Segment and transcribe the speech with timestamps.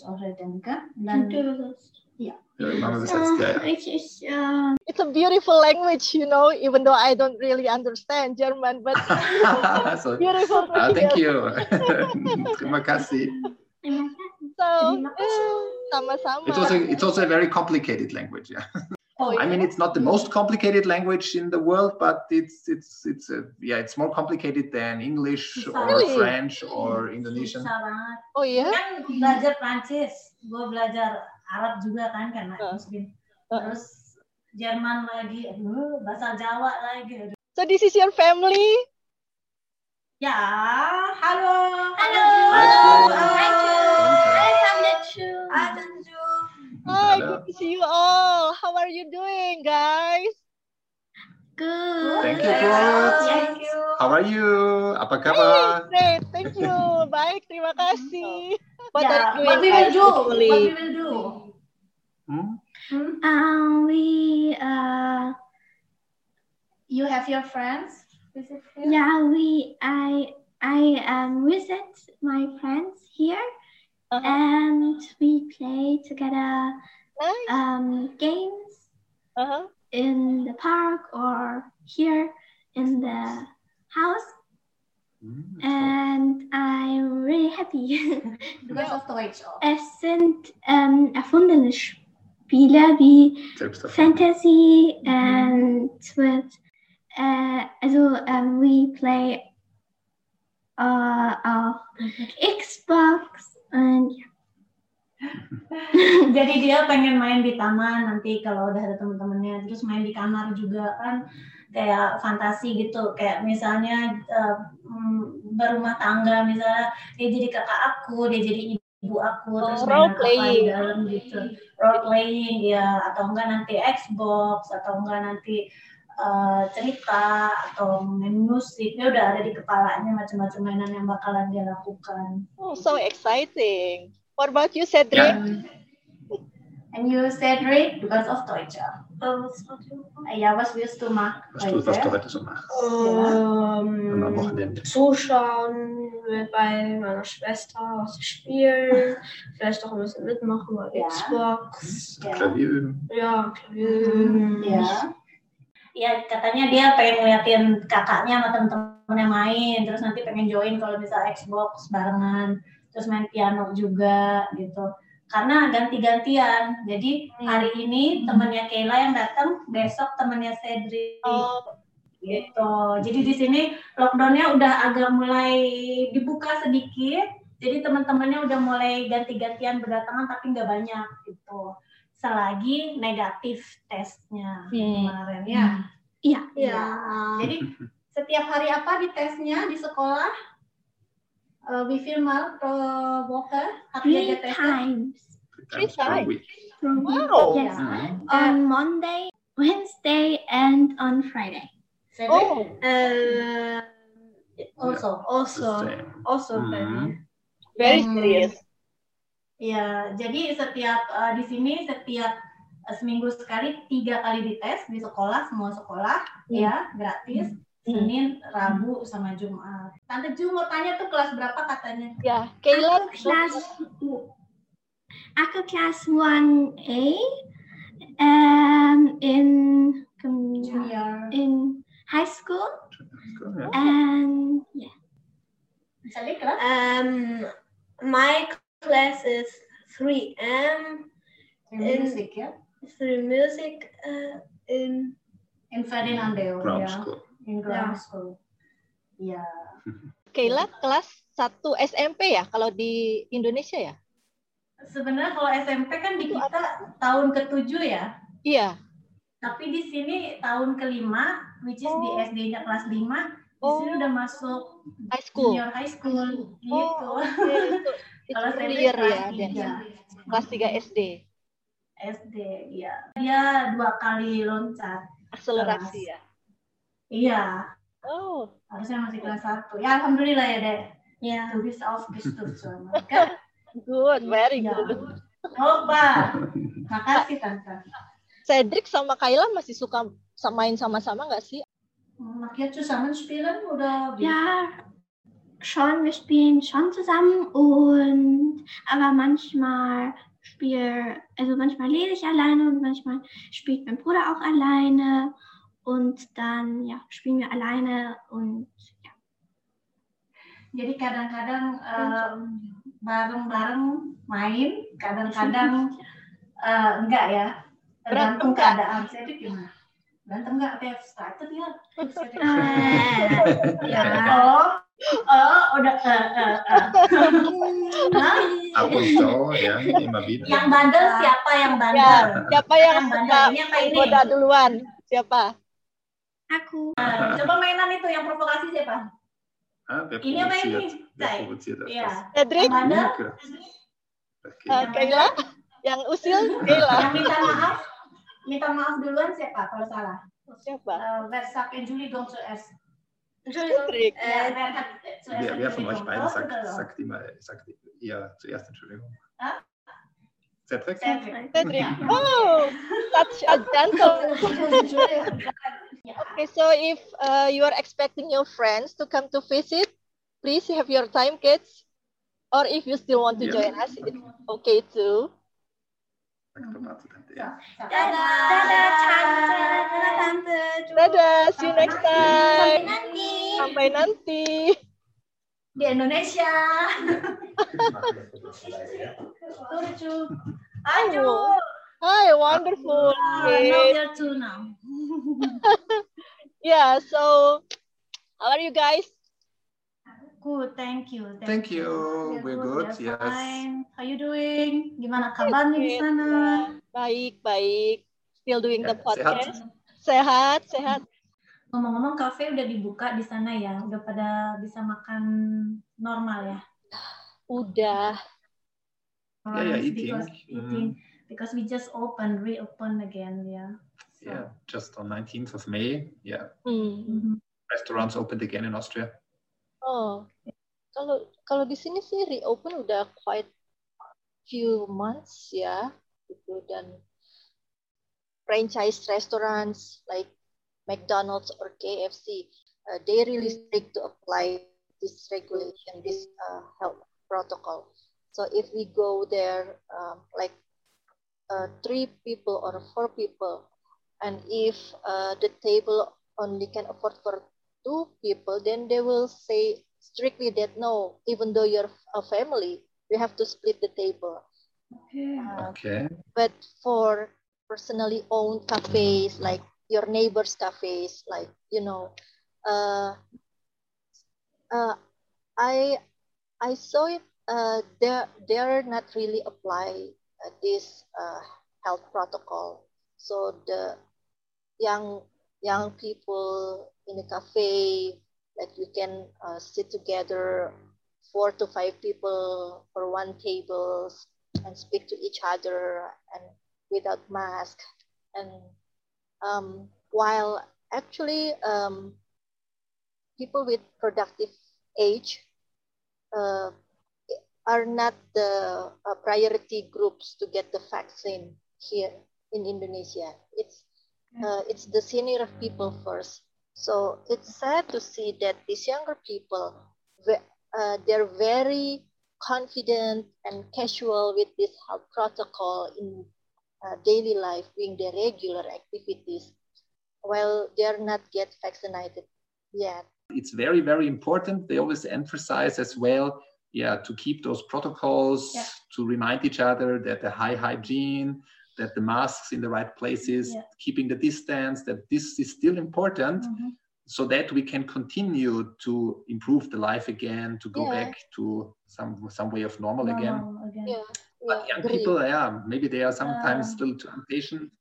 [0.00, 0.76] können auf Deutsch auch reden, gell?
[0.96, 1.74] Dann,
[2.20, 2.34] Ja,
[2.80, 3.62] Mama übersetzt, ja, ja.
[3.62, 8.36] Ich, ich, äh, It's a beautiful language, you know, even though I don't really understand
[8.36, 8.96] German, but
[10.02, 10.66] so, beautiful.
[10.66, 11.54] to ah, thank you.
[12.58, 13.30] Terima kasih.
[14.58, 14.66] So,
[14.98, 15.14] Terima
[15.94, 16.48] sama-sama.
[16.48, 18.50] It's also it's also a very complicated language.
[18.50, 18.66] Yeah.
[19.18, 23.02] Oh, I mean, it's not the most complicated language in the world, but it's it's
[23.02, 26.14] it's a, yeah, it's more complicated than English or Really?
[26.14, 27.66] French or Indonesian.
[27.66, 28.18] susah banget.
[28.38, 28.70] oh ya?
[28.70, 32.78] Kan belajar Prancis, gue belajar Arab juga kan karena Uh.
[32.78, 33.10] Muslim.
[33.50, 33.82] Terus
[34.54, 37.14] Jerman lagi, aduh, bahasa Jawa lagi.
[37.18, 37.36] aduh.
[37.58, 38.70] So this is your family?
[40.22, 40.34] Ya,
[41.18, 41.58] halo.
[41.94, 42.24] Halo.
[42.54, 42.82] Halo.
[43.10, 45.26] Hai, Tamdechu.
[45.50, 45.87] Hai, Tanju.
[46.88, 47.36] Hi, Hello.
[47.36, 48.54] good to see you all.
[48.54, 50.32] How are you doing, guys?
[51.56, 52.22] Good.
[52.22, 53.12] Thank you, good.
[53.28, 53.76] Thank you.
[53.98, 54.48] How are you?
[54.96, 55.84] Apa Hey, kabar?
[55.90, 56.72] great, thank you.
[57.14, 58.56] Baik, terima kasih.
[58.94, 60.06] What Ya, are you what we doing, will do?
[60.06, 60.48] usually?
[60.48, 61.12] What we will do?
[62.28, 62.48] Hmm?
[62.88, 63.10] Hmm?
[63.20, 64.02] Um, we,
[64.56, 65.34] uh,
[66.88, 67.92] You have your friends?
[68.32, 68.88] Visit here?
[68.88, 70.32] yeah, we, I,
[70.64, 71.84] I um visit
[72.24, 73.44] my friends here,
[74.10, 74.26] Uh-huh.
[74.26, 76.72] and we play together
[77.20, 77.48] Nice.
[77.50, 78.88] um games
[79.36, 79.66] Uh-huh.
[79.92, 82.30] in the park or here
[82.74, 83.46] in the
[83.88, 84.28] house,
[85.20, 88.22] Hmm, and I'm really happy.
[88.66, 89.58] Because of Deutsch auch.
[89.62, 96.46] es sind ähm, erfundene Spiele wie Selbst Fantasy and with
[97.18, 99.42] uh, also um, we play
[100.78, 101.72] uh, uh,
[102.40, 104.10] Xbox and
[106.36, 110.54] Jadi dia pengen main di taman nanti kalau udah ada teman-temannya, terus main di kamar
[110.54, 111.26] juga kan
[111.74, 114.22] kayak fantasi gitu, kayak misalnya
[114.86, 119.94] mm, berumah tangga misalnya dia jadi kakak aku, dia jadi ibu aku, terus Oh, main
[119.94, 120.64] role apa playing.
[120.64, 121.38] di dalam gitu,
[121.82, 125.56] role playing ya, atau enggak nanti Xbox, atau enggak nanti
[126.18, 131.62] eh, cerita atau main musik, dia udah ada di kepalanya macam-macam mainan yang bakalan dia
[131.64, 132.44] lakukan.
[132.58, 134.10] Oh, so exciting.
[134.34, 135.14] What about you, Cedric?
[135.18, 135.62] Yeah.
[136.94, 138.82] And you Cedric because of Deutsche.
[140.38, 142.28] Ja, was wirst du machen Was du, was du heute?
[142.30, 142.70] so machst.
[142.70, 144.82] Am Ähm, Wochenende.
[144.82, 146.10] zuschauen
[146.52, 149.16] bei meiner Schwester, was sie spielen,
[149.58, 151.06] vielleicht auch ein bisschen mitmachen bei Ja.
[151.08, 152.18] Xbox.
[152.22, 152.30] Ya.
[152.30, 153.08] Klavier üben.
[153.12, 154.64] Ja, Klavier.
[154.70, 155.14] Ya.
[155.98, 161.18] Ya, katanya dia pengen ngeliatin kakaknya sama temen-temennya main, terus nanti pengen join kalau bisa
[161.34, 162.62] Xbox barengan,
[162.94, 164.94] terus main piano juga gitu.
[165.26, 166.86] Karena ganti-gantian.
[166.86, 171.18] Jadi hari ini temennya Kayla yang datang, besok temennya Cedric.
[171.26, 171.82] Oh,
[172.22, 173.02] gitu.
[173.02, 173.60] Jadi di sini
[173.98, 175.58] lockdownnya udah agak mulai
[176.14, 177.42] dibuka sedikit.
[177.58, 181.74] Jadi teman-temannya udah mulai ganti-gantian berdatangan tapi nggak banyak gitu.
[182.18, 185.06] Selagi negatif tesnya Hmm.
[185.06, 185.66] kemarin ya.
[186.18, 186.40] Iya.
[186.58, 186.82] Iya.
[187.38, 187.56] Jadi
[188.18, 190.34] setiap hari apa di tesnya di sekolah?
[191.68, 192.72] Uh, wie viel mal pro
[193.28, 193.60] Woche
[193.92, 194.56] habt ihr three getestet?
[194.56, 195.18] times.
[195.68, 196.40] Three Times.
[196.80, 197.54] Wow.
[197.60, 197.76] Yes.
[197.76, 198.24] Mhm.
[198.32, 199.28] On Monday,
[199.60, 201.68] Wednesday, and on Friday.
[202.10, 202.34] Cedric?
[202.34, 203.84] oh, Uh,
[204.80, 205.22] Also.
[205.28, 205.86] also,
[206.26, 207.14] also baby.
[207.78, 208.14] very Hmm.
[208.16, 208.54] serious.
[209.58, 212.30] Ya, jadi setiap uh, di sini setiap
[212.86, 217.58] uh, seminggu sekali tiga kali dites di sekolah semua sekolah ya gratis
[217.88, 218.04] Hmm.
[218.04, 219.96] Senin, Rabu sama Jumat.
[220.04, 222.12] Tante Ju mau tanya tuh kelas berapa katanya?
[222.20, 223.08] Ya, Kayla.
[223.08, 223.54] Aku kelas
[225.40, 227.04] aku kelas 1A
[228.20, 229.48] um, in
[230.60, 231.32] Junior.
[231.32, 231.80] in
[232.12, 232.68] high school
[233.40, 233.72] ja.
[233.72, 234.92] and yeah.
[236.04, 236.58] Misalnya kelas?
[236.60, 237.10] Um,
[238.04, 238.52] my
[238.82, 239.48] class is
[239.94, 241.08] 3M,
[241.72, 242.54] in- Musik ya.
[242.96, 244.38] through music uh,
[244.70, 245.12] in
[245.68, 246.88] In Ferdinandeo Ground ya.
[246.88, 247.18] school.
[247.44, 248.00] In ground Ya.
[248.00, 248.28] school.
[249.20, 249.44] Ya.
[250.32, 251.04] Kayla kelas
[251.36, 253.94] 1 SMP ya kalau di Indonesia ya?
[254.88, 256.60] Sebenarnya kalau SMP kan di kita
[256.96, 258.16] tahun ketujuh ya.
[258.40, 258.78] Iya.
[259.38, 262.22] Tapi di sini tahun kelima, which is di Oh.
[262.22, 262.96] SD-nya kelas 5,
[263.58, 263.82] di Oh.
[263.82, 264.62] sini udah masuk
[265.10, 265.50] High school.
[265.50, 266.30] junior high school
[266.62, 266.70] gitu.
[266.70, 267.90] Oh, itu
[268.38, 269.68] Kalau saya ya, tiga
[270.30, 270.98] kelas 3 SD.
[271.98, 272.36] SD,
[272.78, 272.94] ya.
[273.18, 275.10] Dia dua kali loncat.
[275.34, 276.18] Akselerasi ya.
[277.10, 277.42] Iya,
[278.06, 279.74] Oh, harusnya masih kelas satu.
[279.82, 280.80] Ya, alhamdulillah ya, Dek.
[281.58, 282.86] bist aufgestürzt schon.
[282.94, 283.26] Oke.
[283.82, 284.70] good, very Ya.
[284.70, 285.18] good.
[285.42, 286.30] Coba.
[286.86, 287.82] Makasih, Tante.
[288.46, 290.06] Cedric sama Kayla masih suka
[290.54, 291.60] main sama-sama nggak sih?
[292.18, 294.24] Mag je zusammen spielen oder wie?
[294.24, 294.68] Ja,
[295.60, 302.82] schon, wir spielen schon zusammen und aber manchmal spiele, also manchmal lese ich alleine und
[302.82, 305.34] manchmal spielt mein Bruder auch alleine
[305.84, 308.66] und dann ja spielen wir alleine und
[309.04, 309.12] ja.
[310.74, 312.34] Jadi kadang-kadang eh,
[313.00, 315.96] bareng-bareng main, kadang-kadang
[316.66, 317.46] eh, enggak ya.
[318.04, 319.06] Tergantung keadaan.
[319.06, 319.70] Itu gimana?
[320.28, 321.68] Berantem nggak kayak started ya?
[323.88, 324.02] ya.
[324.28, 324.76] Oh,
[325.24, 325.94] oh, udah.
[326.04, 326.84] Eh, eh, eh.
[328.76, 330.52] Aku itu ya, lima bintang.
[330.52, 332.04] Yang bandel siapa yang bandel?
[332.04, 334.72] Ya, siapa yang, yang bandelnya ini Goda duluan.
[335.08, 335.56] Siapa?
[336.60, 336.92] Aku.
[337.00, 339.08] Nah, coba mainan itu yang provokasi siapa?
[339.88, 341.08] Ah, ini apa ini?
[341.88, 342.68] ya Cedric?
[342.68, 343.32] Bandel?
[344.68, 345.24] Kaila?
[345.24, 345.28] Ya.
[345.88, 346.36] Yang usil?
[346.68, 346.94] Kaila.
[347.00, 347.87] Yang minta maaf?
[348.48, 350.18] Minta maaf duluan siapa kalau salah?
[350.64, 350.94] Siapa?
[350.96, 352.72] Uh, wer sagt Entschuldigung zuerst?
[353.44, 354.16] Cedric.
[354.16, 356.06] Äh, wer hat zuerst Wer, wer von euch Entschuldigung?
[356.08, 357.68] beiden sagt, sagt immer, sagt
[358.00, 359.12] ihr zuerst Entschuldigung?
[359.38, 359.60] Ah?
[360.64, 360.96] Cedric?
[360.98, 361.34] Cedric.
[361.52, 361.86] Cedric.
[362.08, 362.72] Oh,
[363.12, 364.36] such a gentle.
[366.32, 369.90] Okay, so if uh, you are expecting your friends to come to visit,
[370.40, 371.84] please have your time, kids.
[372.54, 373.52] Or if you still want to Yeah.
[373.52, 374.16] join us, it's
[374.48, 375.28] okay too.
[376.66, 377.58] Mathe dann, ja.
[377.78, 378.10] Dadah.
[378.50, 380.60] dadah tante dadah tante
[380.94, 382.82] Dadah, see you next time.
[382.86, 384.44] nanti Sampai nanti.
[385.78, 386.50] Di Indonesia.
[389.70, 390.14] Lucu.
[390.82, 391.54] Ayo.
[392.02, 393.14] Hi, wonderful.
[393.14, 393.70] Uh, kids.
[393.70, 394.58] now you're two now.
[396.62, 397.62] Yeah, so
[398.40, 399.06] how are you guys?
[400.38, 401.34] Good, thank you.
[401.42, 402.38] Thank you.
[402.46, 403.18] We're good, are yes.
[403.18, 403.86] fine.
[403.98, 404.94] How you doing?
[404.94, 406.26] Gimana kabarnya di sana?
[406.94, 408.06] Baik, baik.
[408.46, 409.66] Still doing the Ya, podcast.
[409.98, 411.02] Sehat, sehat.
[411.74, 413.82] Ngomong-ngomong, kafe udah dibuka di sana ya?
[413.82, 415.22] Udah pada bisa makan
[415.98, 416.60] normal ya?
[417.50, 418.14] Udah.
[419.42, 420.06] Yeah, yeah, Alright, eating.
[420.14, 420.88] Because, eating.
[421.26, 423.74] Because we just open, reopen again, yeah.
[424.16, 427.04] So, Yeah, just on 19th of May, yeah, Hmm.
[427.04, 427.34] mhm.
[427.68, 429.12] restaurants opened again in Austria.
[429.88, 430.28] Oh,
[430.92, 433.48] kalau kalau di sini sih reopen udah quite
[434.44, 435.88] few months ya,
[436.28, 436.92] gitu dan
[438.44, 440.28] franchise restaurants like
[440.84, 442.52] McDonald's or KFC,
[442.92, 444.60] uh, they really strict to apply
[445.00, 447.88] this regulation, this uh, health protocol.
[448.36, 450.52] So if we go there, um, like
[451.48, 453.64] uh, three people or four people,
[454.20, 454.76] and if
[455.08, 457.40] uh, the table only can afford for
[457.88, 463.18] two people, then they will say strictly that no, even though you're a family, you
[463.18, 464.42] have to split the table.
[464.94, 465.38] Okay.
[465.38, 466.08] Uh, Okay.
[466.34, 466.52] but
[466.82, 467.30] for
[467.68, 472.12] personally owned cafes, like your neighbors' cafes, like you know,
[472.68, 473.14] uh,
[474.72, 474.94] uh,
[475.58, 475.98] I
[476.60, 477.22] I saw it.
[477.48, 480.10] Uh, they're they're not really apply
[480.44, 481.40] uh, this uh,
[481.84, 482.84] health protocol.
[483.16, 483.96] So the
[484.80, 485.22] young
[485.62, 488.14] young people in a cafe,
[488.58, 490.72] like you can uh, sit together,
[491.32, 494.10] four to five people for one table,
[494.64, 496.02] and speak to each other
[496.34, 496.44] and
[496.90, 497.78] without mask.
[498.34, 498.50] And
[499.42, 502.14] um, while actually um,
[503.38, 504.50] people with productive
[504.98, 505.40] age
[506.36, 506.70] uh,
[507.66, 512.10] are not the uh, priority groups to get the vaccine here
[512.52, 513.36] in Indonesia.
[513.52, 513.84] It's
[514.44, 516.42] uh, it's the senior of people first.
[516.74, 519.74] So it's sad to see that these younger people,
[520.78, 522.04] uh, they're very
[522.40, 526.24] confident and casual with this health protocol in
[526.86, 529.52] uh, daily life, doing their regular activities,
[530.22, 532.24] while they're not get vaccinated
[532.72, 533.04] yet.
[533.30, 534.68] It's very, very important.
[534.68, 536.40] They always emphasize as well,
[536.72, 538.64] yeah, to keep those protocols, Yeah.
[538.94, 541.42] to remind each other that the high hygiene,
[541.78, 543.62] that the masks in the right places, Yeah.
[543.84, 546.44] keeping the distance, that this is still important.
[546.44, 546.72] Mhm.
[547.10, 548.54] so that we can continue
[548.84, 550.94] to improve the life again, to go Yeah.
[550.96, 553.36] back to some some way of normal again.
[553.40, 553.86] Normal again.
[553.88, 554.02] Yeah,
[554.48, 554.98] But young agree.
[554.98, 557.72] people, yeah, maybe they are sometimes still too impatient,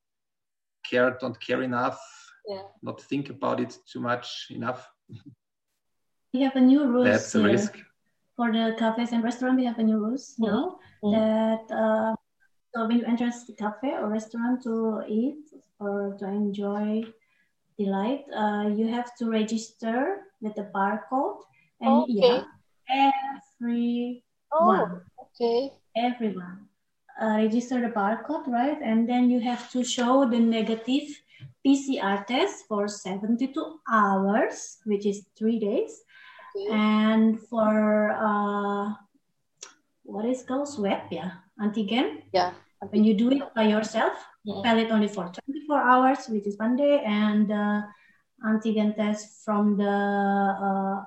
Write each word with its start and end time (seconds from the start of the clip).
care, 0.89 1.17
don't 1.21 1.37
care 1.47 1.61
enough, 1.63 1.99
Yeah. 2.47 2.63
not 2.81 3.01
think 3.09 3.29
about 3.29 3.59
it 3.59 3.71
too 3.91 3.99
much 3.99 4.27
enough. 4.49 4.81
We 6.33 6.41
have 6.41 6.55
a 6.55 6.61
new 6.61 6.85
rules 6.85 7.05
That's 7.09 7.35
a 7.35 7.41
risk. 7.43 7.73
for 8.37 8.51
the 8.51 8.75
cafes 8.79 9.11
and 9.11 9.23
restaurant. 9.23 9.57
We 9.57 9.65
have 9.65 9.79
a 9.79 9.83
new 9.83 9.97
rules 10.05 10.35
now 10.39 10.79
Mhm. 11.03 11.11
that 11.15 11.65
uh, 11.83 12.15
so 12.77 12.85
when 12.85 12.99
you 12.99 13.05
enter 13.05 13.29
the 13.47 13.53
cafe 13.53 13.93
or 13.97 14.09
restaurant 14.09 14.61
to 14.61 15.01
eat 15.07 15.49
or 15.79 16.15
to 16.19 16.25
enjoy 16.25 17.01
delight, 17.77 18.25
uh, 18.35 18.69
you 18.69 18.87
have 18.87 19.15
to 19.17 19.29
register 19.31 20.21
with 20.41 20.53
the 20.55 20.69
barcode 20.75 21.41
and 21.81 22.03
Okay. 22.03 22.43
yeah, 22.89 23.13
every 23.59 24.23
Oh, 24.51 24.67
one, 24.67 25.01
okay. 25.19 25.73
everyone. 25.95 26.69
Uh, 27.19 27.37
register 27.37 27.81
the 27.81 27.89
barcode, 27.89 28.47
right? 28.47 28.77
And 28.81 29.09
then 29.09 29.29
you 29.29 29.39
have 29.41 29.71
to 29.71 29.83
show 29.83 30.29
the 30.29 30.39
negative 30.39 31.09
PCR 31.65 32.25
test 32.27 32.65
for 32.67 32.87
72 32.87 33.79
hours, 33.91 34.77
which 34.85 35.05
is 35.05 35.25
three 35.35 35.59
days. 35.59 36.03
Okay. 36.55 36.71
And 36.71 37.41
for 37.49 38.11
uh, 38.11 38.93
what 40.03 40.25
is 40.25 40.43
called 40.43 40.69
swab, 40.69 41.09
yeah, 41.11 41.31
antigen. 41.59 42.21
Yeah. 42.31 42.53
When 42.81 43.03
you 43.03 43.13
do 43.17 43.31
it 43.33 43.41
by 43.57 43.63
yourself, 43.65 44.13
Yeah. 44.45 44.61
valid 44.61 44.91
only 44.93 45.09
for 45.09 45.25
24 45.33 45.81
hours, 45.81 46.29
which 46.29 46.45
is 46.45 46.57
one 46.61 46.77
day, 46.77 47.01
and 47.03 47.49
uh, 47.51 47.81
antigen 48.45 48.93
test 48.95 49.43
from 49.43 49.77
the 49.77 49.89
uh, 49.89 51.01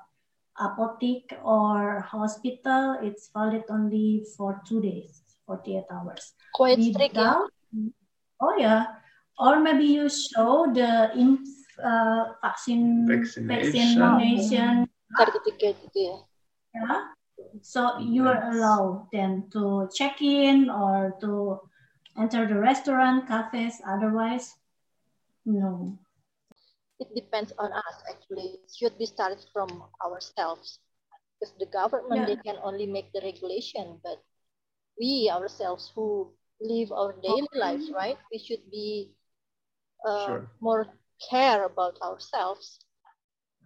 apothec 0.58 1.30
or 1.46 2.00
hospital, 2.02 2.98
it's 3.00 3.30
valid 3.30 3.62
only 3.70 4.26
for 4.36 4.60
two 4.66 4.82
days, 4.82 5.22
48 5.46 5.86
hours. 5.94 6.34
Quite 6.52 6.82
strict. 6.82 7.14
Yeah. 7.16 7.46
Oh 8.42 8.56
yeah, 8.58 8.98
or 9.38 9.60
maybe 9.60 9.84
you 9.84 10.08
show 10.10 10.66
the 10.74 11.12
in, 11.14 11.38
uh, 11.78 12.34
vaccine 12.42 13.06
Vaccination. 13.06 14.00
vaccination 14.00 14.72
Certificate 15.10 15.76
gitu 15.86 15.98
ya. 16.06 16.16
yeah. 16.74 16.98
So 17.62 17.98
you 17.98 18.26
are 18.28 18.50
allowed 18.50 19.08
then 19.12 19.48
to 19.52 19.88
check 19.94 20.20
in 20.22 20.70
or 20.70 21.16
to 21.20 21.60
enter 22.16 22.46
the 22.46 22.58
restaurant, 22.58 23.26
cafes. 23.28 23.80
Otherwise, 23.86 24.54
no. 25.44 25.98
It 27.00 27.14
depends 27.14 27.52
on 27.58 27.72
us 27.72 27.96
actually. 28.10 28.60
It 28.64 28.70
should 28.76 28.98
be 28.98 29.06
started 29.06 29.44
from 29.52 29.84
ourselves. 30.04 30.78
Because 31.40 31.54
the 31.58 31.66
government 31.66 32.20
Yeah. 32.20 32.26
they 32.26 32.36
can 32.44 32.58
only 32.62 32.86
make 32.86 33.12
the 33.12 33.20
regulation, 33.24 34.00
but 34.04 34.20
we 35.00 35.30
ourselves 35.32 35.90
who 35.94 36.32
live 36.60 36.92
our 36.92 37.12
daily 37.22 37.48
lives, 37.56 37.90
right? 37.90 38.18
We 38.30 38.38
should 38.38 38.70
be 38.70 39.16
uh, 40.04 40.26
Sure. 40.26 40.50
more 40.60 40.86
care 41.30 41.64
about 41.64 41.96
ourselves. 42.02 42.80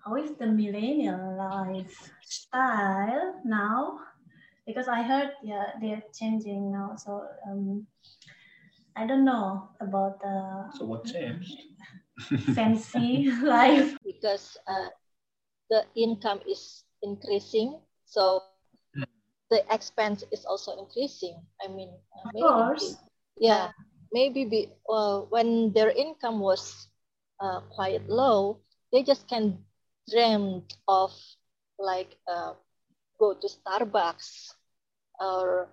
How 0.05 0.17
is 0.17 0.37
the 0.37 0.47
millennial 0.47 1.37
lifestyle 1.41 3.41
now? 3.45 4.01
Because 4.67 4.89
I 4.89 5.03
heard 5.03 5.33
yeah 5.43 5.73
they're 5.81 6.03
changing 6.13 6.73
now. 6.73 6.97
So 6.97 7.25
um, 7.49 7.87
I 8.97 9.07
don't 9.07 9.25
know 9.25 9.69
about 9.81 10.21
the 10.21 10.69
So 10.77 10.85
what 10.85 11.05
changed? 11.09 11.57
fancy 12.55 13.31
life. 13.43 13.97
because 14.05 14.57
uh, 14.69 14.89
the 15.71 15.85
income 15.97 16.41
is 16.49 16.85
increasing, 17.03 17.81
so 18.05 18.43
the 19.51 19.65
expense 19.73 20.23
is 20.33 20.45
also 20.45 20.77
increasing. 20.79 21.41
I 21.65 21.69
mean, 21.69 21.89
uh, 22.13 22.29
Of 22.29 22.33
maybe- 22.35 22.45
course. 22.45 22.97
yeah, 23.41 23.73
maybe 24.13 24.45
be, 24.45 24.69
uh, 24.89 25.21
when 25.33 25.73
their 25.73 25.91
income 25.91 26.41
was 26.41 26.89
uh, 27.41 27.61
quite 27.75 28.05
low, 28.09 28.61
they 28.93 29.03
just 29.03 29.27
can 29.29 29.59
dream 30.11 30.63
of 30.89 31.11
like 31.79 32.17
uh, 32.29 32.53
go 33.19 33.35
to 33.35 33.49
Starbucks 33.49 34.53
or 35.21 35.69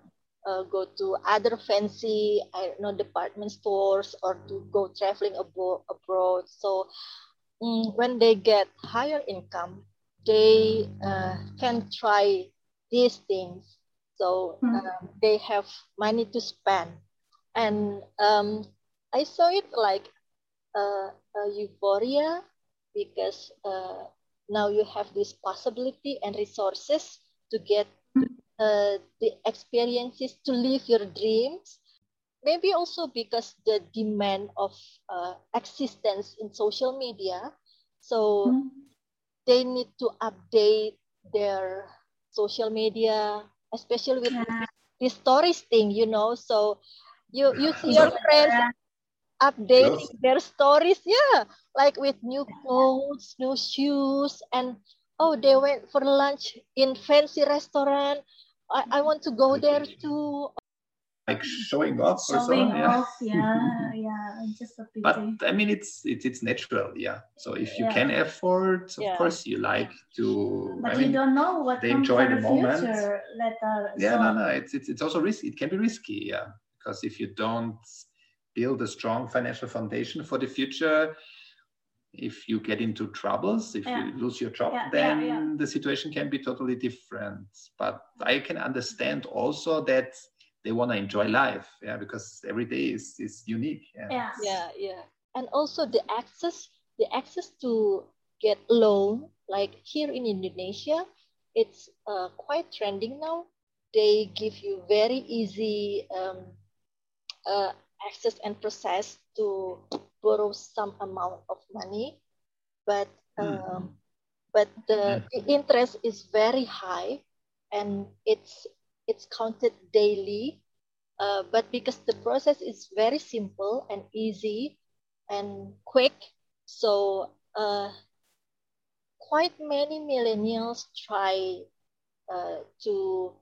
uh, 0.46 0.62
go 0.64 0.86
to 0.98 1.16
other 1.26 1.56
fancy 1.56 2.40
I 2.54 2.66
don't 2.66 2.80
know 2.80 2.96
department 2.96 3.52
stores 3.52 4.14
or 4.22 4.34
to 4.48 4.66
go 4.72 4.88
traveling 4.96 5.34
abo- 5.34 5.82
abroad. 5.90 6.44
So 6.48 6.86
mm, 7.62 7.94
when 7.96 8.18
they 8.18 8.34
get 8.34 8.68
higher 8.76 9.22
income, 9.26 9.84
they 10.26 10.88
uh, 11.04 11.36
can 11.60 11.88
try 11.92 12.46
these 12.90 13.16
things. 13.28 13.78
So 14.16 14.60
Mhm. 14.62 14.80
um, 14.86 15.08
they 15.22 15.38
have 15.38 15.66
money 15.98 16.24
to 16.32 16.40
spend, 16.40 16.90
and 17.54 18.02
um, 18.18 18.64
I 19.12 19.24
saw 19.24 19.48
it 19.50 19.66
like 19.76 20.06
uh, 20.76 21.08
a 21.36 21.42
euphoria 21.54 22.42
because 22.94 23.52
uh, 23.64 24.04
now 24.52 24.68
you 24.68 24.84
have 24.84 25.14
this 25.14 25.32
possibility 25.32 26.18
and 26.22 26.36
resources 26.36 27.18
to 27.50 27.58
get 27.58 27.86
uh, 28.60 28.98
the 29.20 29.32
experiences 29.46 30.36
to 30.44 30.52
live 30.52 30.82
your 30.88 31.06
dreams. 31.06 31.80
Maybe 32.44 32.72
also 32.72 33.06
because 33.08 33.54
the 33.66 33.80
demand 33.94 34.50
of 34.56 34.72
uh, 35.08 35.34
existence 35.54 36.36
in 36.40 36.52
social 36.52 36.98
media. 36.98 37.52
So 38.00 38.60
Hmm. 38.60 38.90
they 39.46 39.64
need 39.64 39.88
to 40.00 40.10
update 40.22 40.96
their 41.32 41.88
social 42.30 42.70
media, 42.70 43.42
especially 43.74 44.20
with 44.20 44.34
Yeah. 44.34 44.66
the 45.00 45.08
stories 45.08 45.60
thing, 45.62 45.90
you 45.90 46.06
know. 46.06 46.34
So 46.34 46.80
you 47.32 47.54
you 47.56 47.72
see 47.72 47.94
your 47.94 48.10
friends 48.24 48.54
updating 49.42 50.08
their 50.22 50.38
stories, 50.40 51.00
yeah, 51.04 51.44
like 51.74 51.98
with 51.98 52.16
new 52.22 52.46
clothes, 52.62 53.34
new 53.38 53.56
shoes, 53.56 54.42
and 54.54 54.76
oh, 55.18 55.36
they 55.36 55.56
went 55.56 55.90
for 55.90 56.00
lunch 56.02 56.56
in 56.76 56.94
fancy 56.94 57.42
restaurant. 57.42 58.20
I, 58.70 58.84
I 58.90 59.02
want 59.02 59.22
to 59.24 59.32
go 59.32 59.56
there 59.58 59.84
too. 60.00 60.50
Like 61.28 61.42
showing 61.44 62.00
off 62.00 62.18
or 62.28 62.38
so. 62.40 62.46
Showing 62.54 62.70
Yeah. 62.74 62.98
off, 62.98 63.08
yeah, 63.20 63.92
yeah, 63.94 64.46
just 64.58 64.78
a 64.78 64.84
pity. 64.94 65.02
But 65.02 65.48
I 65.48 65.52
mean, 65.52 65.70
it's 65.70 66.02
it's 66.04 66.24
it's 66.24 66.42
natural, 66.42 66.92
yeah. 66.96 67.20
So 67.38 67.54
if 67.54 67.78
you 67.78 67.84
Yeah. 67.84 67.92
can 67.92 68.10
afford, 68.10 68.90
of 68.90 69.04
Yeah. 69.04 69.16
course, 69.16 69.46
you 69.46 69.58
like 69.58 69.92
to. 70.16 70.80
But 70.82 70.92
I 70.96 71.02
you 71.02 71.12
don't 71.12 71.34
know 71.34 71.60
what 71.62 71.80
they 71.82 71.90
comes 71.90 72.08
enjoy 72.08 72.26
the 72.28 72.36
the, 72.36 72.40
moment. 72.40 72.82
future 72.82 73.22
later. 73.38 73.92
yeah, 73.98 74.16
so, 74.16 74.22
no, 74.22 74.32
no, 74.34 74.46
it's 74.48 74.74
it's 74.74 74.88
it's 74.88 75.02
also 75.02 75.20
risky. 75.20 75.48
It 75.48 75.56
can 75.58 75.70
be 75.70 75.78
risky, 75.78 76.26
yeah, 76.32 76.46
because 76.78 77.04
if 77.04 77.20
you 77.20 77.34
don't 77.34 77.78
build 78.54 78.82
a 78.82 78.86
strong 78.86 79.28
financial 79.28 79.68
foundation 79.68 80.24
for 80.24 80.38
the 80.38 80.46
future, 80.46 81.16
if 82.12 82.48
you 82.48 82.60
get 82.60 82.80
into 82.80 83.06
troubles, 83.08 83.74
if 83.74 83.86
Yeah. 83.86 84.04
you 84.04 84.12
lose 84.18 84.40
your 84.40 84.50
job, 84.50 84.72
Yeah, 84.72 84.84
yeah, 84.84 84.90
then 84.90 85.16
yeah. 85.26 85.54
the 85.56 85.66
situation 85.66 86.12
can 86.12 86.28
be 86.28 86.38
totally 86.38 86.76
different. 86.76 87.48
But 87.78 88.02
I 88.20 88.38
can 88.40 88.58
understand 88.58 89.26
also 89.26 89.82
that 89.84 90.12
they 90.64 90.72
want 90.72 90.90
to 90.92 90.96
enjoy 90.96 91.26
life, 91.28 91.68
yeah, 91.82 91.96
because 91.96 92.44
every 92.46 92.66
day 92.66 92.92
is 92.92 93.16
is 93.18 93.42
unique. 93.46 93.84
Yeah. 93.94 94.08
Yeah. 94.10 94.30
Yeah, 94.42 94.68
yeah. 94.76 95.02
And 95.34 95.48
also 95.52 95.86
the 95.86 96.02
access, 96.12 96.68
the 96.98 97.06
access 97.16 97.48
to 97.64 98.04
get 98.40 98.58
loan, 98.68 99.30
like 99.48 99.72
here 99.82 100.10
in 100.12 100.26
Indonesia, 100.26 101.06
it's 101.54 101.88
uh, 102.06 102.28
quite 102.36 102.70
trending 102.70 103.18
now. 103.20 103.46
They 103.94 104.26
give 104.34 104.56
you 104.60 104.82
very 104.88 105.24
easy 105.28 106.08
um, 106.12 106.52
uh, 107.46 107.72
access 108.06 108.38
and 108.44 108.60
process 108.60 109.18
to 109.36 109.78
borrow 110.22 110.52
some 110.52 110.94
amount 111.00 111.42
of 111.48 111.58
money, 111.72 112.18
but 112.86 113.08
um, 113.38 113.96
but 114.52 114.68
the, 114.88 115.22
the 115.32 115.44
interest 115.46 115.96
is 116.04 116.28
very 116.32 116.64
high, 116.64 117.20
and 117.72 118.06
it's 118.26 118.66
it's 119.08 119.26
counted 119.26 119.72
daily. 119.92 120.60
Uh, 121.20 121.42
but 121.52 121.70
because 121.70 121.98
the 122.06 122.14
process 122.24 122.60
is 122.60 122.90
very 122.96 123.18
simple 123.18 123.86
and 123.90 124.02
easy 124.12 124.78
and 125.30 125.72
quick, 125.84 126.12
so 126.66 127.30
uh, 127.54 127.90
quite 129.20 129.52
many 129.60 130.00
millennials 130.00 130.86
try 131.06 131.62
uh, 132.32 132.58
to 132.82 133.32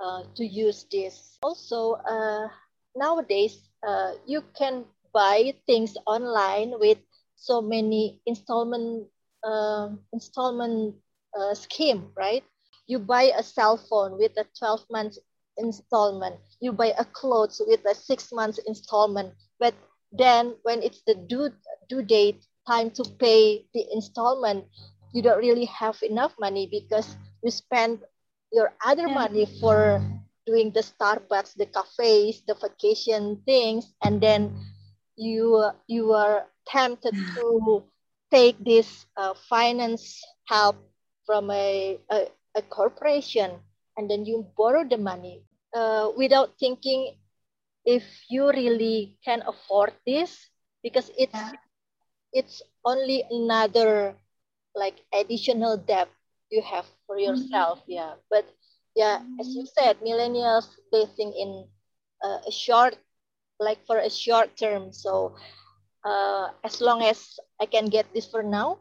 uh, 0.00 0.22
to 0.34 0.44
use 0.44 0.86
this. 0.90 1.38
Also, 1.42 1.94
uh, 2.02 2.48
nowadays 2.96 3.68
uh, 3.86 4.12
you 4.26 4.42
can 4.56 4.84
buy 5.12 5.54
things 5.66 5.96
online 6.06 6.74
with 6.78 6.98
so 7.36 7.60
many 7.60 8.20
installment 8.26 9.08
um 9.44 10.00
installment 10.12 10.94
uh, 11.38 11.54
scheme, 11.54 12.12
right? 12.16 12.44
You 12.86 12.98
buy 12.98 13.32
a 13.36 13.42
cell 13.42 13.76
phone 13.76 14.18
with 14.18 14.32
a 14.38 14.44
12 14.58 14.84
months 14.90 15.18
installment. 15.58 16.36
You 16.60 16.72
buy 16.72 16.92
a 16.98 17.04
clothes 17.04 17.60
with 17.66 17.84
a 17.84 17.94
six 17.94 18.32
months 18.32 18.58
installment. 18.66 19.34
But 19.58 19.74
then 20.12 20.56
when 20.62 20.82
it's 20.82 21.02
the 21.06 21.14
due 21.14 21.50
due 21.88 22.02
date 22.02 22.44
time 22.66 22.90
to 22.92 23.04
pay 23.18 23.66
the 23.74 23.84
installment, 23.92 24.66
you 25.12 25.22
don't 25.22 25.38
really 25.38 25.66
have 25.66 26.02
enough 26.02 26.34
money 26.38 26.66
because 26.70 27.16
you 27.42 27.50
spend 27.50 28.00
your 28.52 28.72
other 28.84 29.08
money 29.08 29.46
for 29.60 30.02
doing 30.46 30.70
the 30.72 30.80
Starbucks, 30.82 31.54
the 31.56 31.66
cafes, 31.66 32.42
the 32.46 32.54
vacation 32.54 33.42
things, 33.44 33.94
and 34.02 34.20
then 34.22 34.52
you 35.16 35.70
you 35.88 36.12
are 36.12 36.46
tempted 36.66 37.14
to 37.36 37.82
take 38.30 38.56
this 38.64 39.06
uh, 39.16 39.34
finance 39.48 40.22
help 40.48 40.76
from 41.26 41.50
a, 41.50 41.98
a, 42.10 42.18
a 42.56 42.62
corporation 42.62 43.50
and 43.96 44.10
then 44.10 44.24
you 44.24 44.46
borrow 44.56 44.84
the 44.88 44.98
money 44.98 45.42
uh, 45.74 46.08
without 46.16 46.50
thinking 46.58 47.14
if 47.84 48.02
you 48.28 48.48
really 48.50 49.16
can 49.24 49.42
afford 49.46 49.92
this 50.06 50.50
because 50.82 51.10
it's 51.18 51.52
Yeah. 51.52 51.56
it's 52.32 52.62
only 52.84 53.24
another 53.30 54.14
like 54.74 54.96
additional 55.12 55.76
debt 55.76 56.08
you 56.50 56.62
have 56.62 56.86
for 57.06 57.18
yourself 57.18 57.78
yeah 57.86 58.14
but 58.30 58.44
yeah 58.96 59.20
as 59.40 59.48
you 59.54 59.66
said 59.66 59.96
millennials 60.00 60.68
they 60.92 61.06
think 61.16 61.34
in 61.36 61.64
uh, 62.24 62.38
a 62.48 62.52
short 62.52 62.96
like 63.60 63.78
for 63.86 63.98
a 63.98 64.10
short 64.10 64.56
term 64.56 64.92
so 64.92 65.34
uh, 66.04 66.48
as 66.64 66.80
long 66.80 67.02
as 67.02 67.38
i 67.60 67.66
can 67.66 67.86
get 67.86 68.06
this 68.14 68.26
for 68.26 68.42
now 68.42 68.78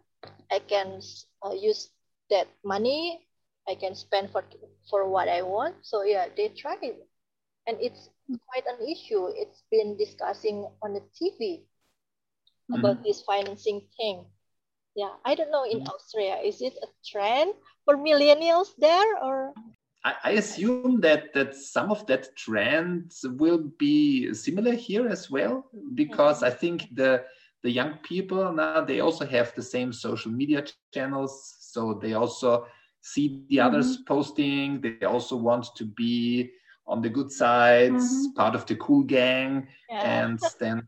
i 0.52 0.60
can 0.60 1.02
uh, 1.46 1.54
use 1.54 1.90
that 2.32 2.48
money 2.66 3.22
I 3.70 3.76
can 3.76 3.96
spend 3.96 4.32
for 4.32 4.44
for 4.90 5.10
what 5.10 5.28
I 5.30 5.42
want. 5.42 5.76
So 5.82 6.04
yeah, 6.04 6.28
they 6.38 6.50
try 6.50 6.78
it, 6.82 6.98
and 7.68 7.78
it's 7.82 8.10
quite 8.50 8.66
an 8.68 8.86
issue. 8.88 9.28
It's 9.34 9.64
been 9.72 9.98
discussing 9.98 10.68
on 10.84 10.94
the 10.94 11.02
TV 11.18 11.66
about 12.74 13.04
this 13.04 13.22
financing 13.22 13.82
thing. 13.98 14.26
Yeah, 14.96 15.14
I 15.26 15.36
don't 15.36 15.52
know 15.52 15.66
in 15.66 15.82
Austria, 15.88 16.38
is 16.46 16.62
it 16.62 16.74
a 16.82 16.88
trend 17.06 17.54
for 17.86 17.98
millennials 17.98 18.74
there 18.78 19.18
or? 19.22 19.54
I, 20.06 20.14
I 20.24 20.32
assume 20.34 21.02
that 21.02 21.34
that 21.34 21.56
some 21.56 21.90
of 21.92 22.06
that 22.08 22.24
trend 22.38 23.12
will 23.42 23.64
be 23.80 24.34
similar 24.34 24.74
here 24.74 25.08
as 25.08 25.30
well, 25.32 25.66
because 25.96 26.44
I 26.44 26.52
think 26.52 26.88
the 26.94 27.24
the 27.64 27.72
young 27.72 27.98
people 28.04 28.54
now 28.54 28.86
they 28.86 29.00
also 29.00 29.26
have 29.26 29.54
the 29.56 29.64
same 29.64 29.92
social 29.92 30.32
media 30.32 30.64
channels, 30.94 31.56
so 31.60 32.00
they 32.02 32.14
also 32.14 32.68
see 33.02 33.46
the 33.50 33.60
others 33.60 33.98
posting. 34.08 34.82
They 34.82 35.06
also 35.06 35.36
want 35.36 35.66
to 35.76 35.86
be 35.86 36.52
on 36.88 37.02
the 37.02 37.10
good 37.10 37.32
sides, 37.32 38.04
Mhm. 38.04 38.36
part 38.36 38.56
of 38.56 38.66
the 38.68 38.76
cool 38.76 39.04
gang, 39.04 39.68
Yeah. 39.90 40.26
and 40.28 40.40
then. 40.60 40.88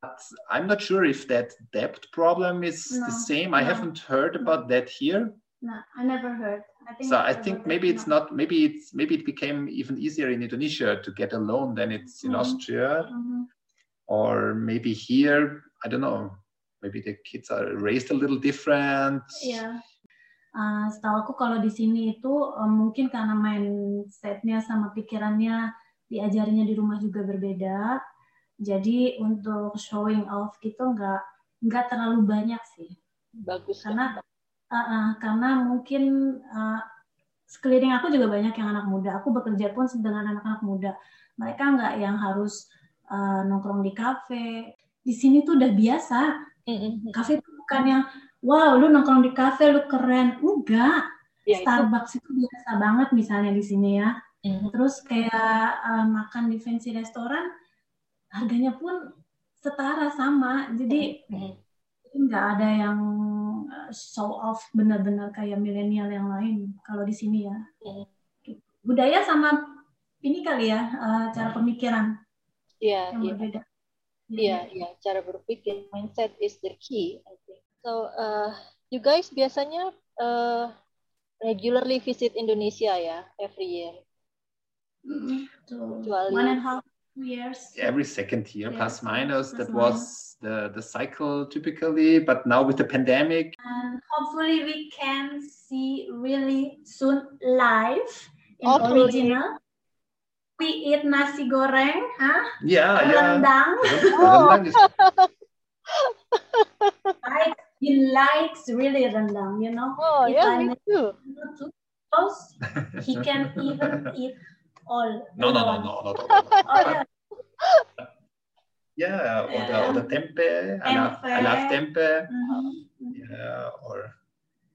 But 0.00 0.20
I'm 0.50 0.66
not 0.66 0.80
sure 0.80 1.04
if 1.04 1.28
that 1.28 1.52
debt 1.72 2.06
problem 2.12 2.64
is 2.64 2.90
No, 2.90 3.06
the 3.06 3.12
same. 3.12 3.54
I 3.54 3.62
haven't 3.62 3.98
heard 3.98 4.34
about 4.36 4.68
that 4.68 4.88
here. 4.88 5.32
No, 5.62 5.78
I 5.94 6.02
never 6.02 6.34
heard. 6.34 6.66
I 6.90 6.98
think 6.98 7.06
So 7.06 7.22
I 7.22 7.30
think 7.32 7.62
maybe 7.62 7.86
it's 7.86 8.10
no. 8.10 8.18
not 8.18 8.34
maybe 8.34 8.66
it's 8.66 8.90
maybe 8.90 9.14
it 9.14 9.22
became 9.22 9.70
even 9.70 9.94
easier 9.94 10.34
in 10.34 10.42
Indonesia 10.42 10.98
to 10.98 11.10
get 11.14 11.30
a 11.32 11.38
loan 11.38 11.78
than 11.78 11.94
it's 11.94 12.26
in 12.26 12.34
Mhm. 12.34 12.42
Austria 12.42 13.06
Mhm. 13.06 13.46
or 14.10 14.58
maybe 14.58 14.90
here 14.90 15.62
I 15.86 15.86
don't 15.86 16.02
know 16.02 16.34
maybe 16.82 16.98
the 16.98 17.14
kids 17.22 17.46
are 17.54 17.78
raised 17.78 18.10
a 18.10 18.18
little 18.18 18.42
different 18.42 19.22
Iya. 19.46 19.78
Uh, 20.52 20.84
setahu 20.92 21.24
aku 21.24 21.32
kalau 21.38 21.62
di 21.62 21.70
sini 21.72 22.18
itu 22.18 22.28
uh, 22.28 22.66
mungkin 22.68 23.08
karena 23.08 23.32
mindsetnya 23.32 24.58
sama 24.60 24.90
pikirannya 24.92 25.70
diajarinya 26.12 26.66
di 26.66 26.74
rumah 26.76 27.00
juga 27.00 27.24
berbeda. 27.24 28.02
Jadi 28.60 29.16
untuk 29.22 29.78
showing 29.80 30.26
off 30.28 30.58
gitu 30.60 30.92
nggak 30.92 31.22
nggak 31.64 31.84
terlalu 31.88 32.26
banyak 32.26 32.60
sih. 32.76 32.90
Bagus. 33.32 33.80
Karena 33.80 34.20
uh, 34.72 34.76
uh, 34.76 35.06
karena 35.20 35.60
mungkin 35.68 36.02
uh, 36.48 36.80
sekeliling 37.44 37.92
aku 37.92 38.08
juga 38.08 38.32
banyak 38.32 38.56
yang 38.56 38.68
anak 38.72 38.88
muda. 38.88 39.20
Aku 39.20 39.28
bekerja 39.28 39.76
pun 39.76 39.84
dengan 40.00 40.24
anak-anak 40.32 40.64
muda. 40.64 40.96
Mereka 41.36 41.62
nggak 41.76 41.92
yang 42.00 42.16
harus 42.16 42.72
uh, 43.12 43.44
nongkrong 43.44 43.84
di 43.84 43.92
kafe. 43.92 44.72
Di 45.04 45.12
sini 45.12 45.44
tuh 45.44 45.60
udah 45.60 45.70
biasa 45.76 46.20
kafe 47.10 47.42
itu 47.42 47.48
bukan 47.58 47.82
yang 47.90 48.02
wow 48.38 48.78
lu 48.78 48.86
nongkrong 48.86 49.26
di 49.26 49.34
kafe 49.34 49.70
lu 49.70 49.84
keren 49.90 50.38
enggak 50.38 51.10
Ya. 51.42 51.58
Starbucks 51.58 52.22
itu 52.22 52.30
biasa 52.38 52.78
banget 52.78 53.08
misalnya 53.10 53.50
di 53.50 53.66
sini 53.66 53.98
ya 53.98 54.14
Mhm. 54.46 54.74
terus 54.74 55.02
kayak 55.06 55.66
eh, 55.86 56.06
makan 56.06 56.50
di 56.50 56.58
fancy 56.58 56.90
restoran 56.90 57.50
harganya 58.30 58.74
pun 58.74 59.14
setara 59.58 60.10
sama 60.10 60.70
jadi 60.74 61.22
nggak 62.14 62.44
ada 62.58 62.68
yang 62.68 62.98
show 63.90 64.32
off 64.34 64.64
benar-benar 64.72 65.32
kayak 65.32 65.58
milenial 65.58 66.08
yang 66.08 66.28
lain 66.28 66.76
kalau 66.84 67.02
di 67.02 67.12
sini 67.12 67.46
ya 67.48 67.56
Mhm. 67.82 68.04
budaya 68.82 69.22
sama 69.22 69.62
ini 70.20 70.42
kali 70.42 70.70
ya 70.70 70.80
eh, 70.90 71.26
cara 71.32 71.50
pemikiran 71.50 72.18
Iya, 72.78 73.14
yang 73.14 73.22
iya. 73.22 73.30
berbeda 73.34 73.60
Iya, 74.32 74.58
iya, 74.72 74.88
cara 75.04 75.20
berpikir 75.20 75.92
mindset 75.92 76.32
is 76.40 76.56
the 76.64 76.72
key, 76.80 77.20
I 77.28 77.36
think. 77.44 77.60
So, 77.84 78.08
uh, 78.08 78.48
you 78.88 78.96
guys 78.96 79.28
biasanya 79.28 79.92
uh, 80.16 80.72
regularly 81.36 82.00
visit 82.00 82.32
Indonesia 82.32 82.96
ya 82.96 83.28
every 83.36 83.68
year. 83.68 83.92
Mm, 85.04 85.52
so, 85.68 86.00
Kecuali- 86.00 86.32
one 86.32 86.48
and 86.48 86.62
half 86.64 86.80
years 87.14 87.74
every 87.78 88.04
second 88.04 88.54
year 88.54 88.70
Yeah, 88.70 88.76
plus 88.78 89.02
minus 89.02 89.52
plus 89.52 89.66
that 89.68 89.74
was 89.74 90.36
the 90.40 90.70
the 90.74 90.82
cycle 90.82 91.46
typically 91.46 92.18
but 92.18 92.46
now 92.46 92.62
with 92.62 92.76
the 92.76 92.84
pandemic 92.84 93.54
and 93.64 94.00
hopefully 94.10 94.64
we 94.64 94.90
can 94.90 95.40
see 95.40 96.08
really 96.10 96.78
soon 96.84 97.28
live 97.44 98.08
in 98.60 98.70
Hopefully. 98.70 99.02
original. 99.04 99.58
We 100.58 100.68
eat 100.94 101.02
nasi 101.04 101.50
goreng, 101.50 102.06
huh? 102.20 102.42
yeah 102.62 103.02
yeah 103.10 103.42
Rendang. 103.42 103.74
Rendang 104.22 104.66
is- 104.66 104.76
Right? 107.26 107.54
He 107.80 108.10
likes 108.14 108.70
really 108.70 109.04
rendang, 109.10 109.62
you 109.62 109.70
know. 109.70 109.94
Oh, 109.98 110.26
If 110.26 110.36
yeah, 110.38 110.46
I 110.46 110.62
me 110.70 110.76
too. 110.86 111.14
not 111.26 111.58
too 111.58 111.70
close, 112.10 112.54
he 113.06 113.16
can 113.22 113.50
even 113.58 114.10
eat 114.14 114.34
all. 114.92 115.12
no 115.40 115.48
no 115.56 115.60
no 115.60 115.64
alone. 115.64 115.84
no 115.84 115.92
not 116.04 116.06
all. 116.06 116.16
Oh 116.76 116.82
yeah. 116.92 117.02
yeah 118.96 119.48
or 119.52 119.60
the, 119.68 119.76
or 119.88 119.92
the 119.98 120.04
tempe 120.12 120.48
I 120.84 120.90
love, 120.94 121.14
I 121.24 121.28
Tempe. 121.28 121.44
love 121.48 121.62
tempe 121.74 122.08
Mhm. 122.28 122.64
yeah 123.24 123.70
or 123.88 123.96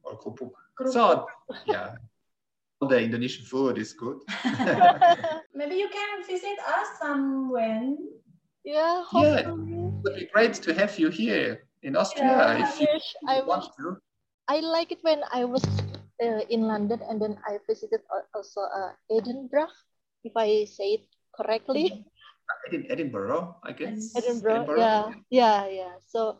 or 0.03 0.11
kerupuk 0.21 0.53
Kerupuk. 0.77 0.93
so 0.93 1.25
yeah 1.65 1.89
all 2.81 2.87
the 2.89 2.99
Indonesian 3.01 3.45
food 3.45 3.77
is 3.77 3.93
good 3.93 4.17
Maybe 5.59 5.75
you 5.81 5.89
can 5.89 6.21
visit 6.25 6.57
us 6.77 6.87
somewhere. 7.01 7.81
yeah, 8.63 9.01
Yeah. 9.13 9.41
hopefully. 9.49 9.89
it 9.89 10.03
would 10.03 10.15
be 10.21 10.27
great 10.33 10.53
to 10.65 10.69
have 10.77 10.93
you 11.01 11.09
here 11.09 11.65
in 11.81 11.95
Austria 11.97 12.37
Yeah. 12.37 12.61
if 12.63 12.69
you 12.81 12.87
Yes, 12.93 13.03
I 13.27 13.41
want 13.41 13.63
wish 13.65 13.73
to 13.81 13.97
I 14.49 14.57
like 14.61 14.91
it 14.95 15.01
when 15.01 15.21
I 15.33 15.43
was 15.45 15.65
uh, 16.23 16.41
in 16.53 16.61
London 16.71 17.01
and 17.09 17.17
then 17.21 17.33
I 17.49 17.57
visited 17.67 18.01
also 18.33 18.61
uh, 18.61 18.93
Edinburgh, 19.11 19.73
if 20.27 20.35
I 20.35 20.65
say 20.67 21.01
it 21.01 21.05
correctly. 21.31 22.03
Edin- 22.67 22.87
Edinburgh 22.91 23.59
I 23.63 23.71
guess 23.71 24.15
Edinburgh, 24.15 24.67
yeah, 24.79 25.11
yeah, 25.31 25.61
yeah. 25.67 25.93
So 26.03 26.39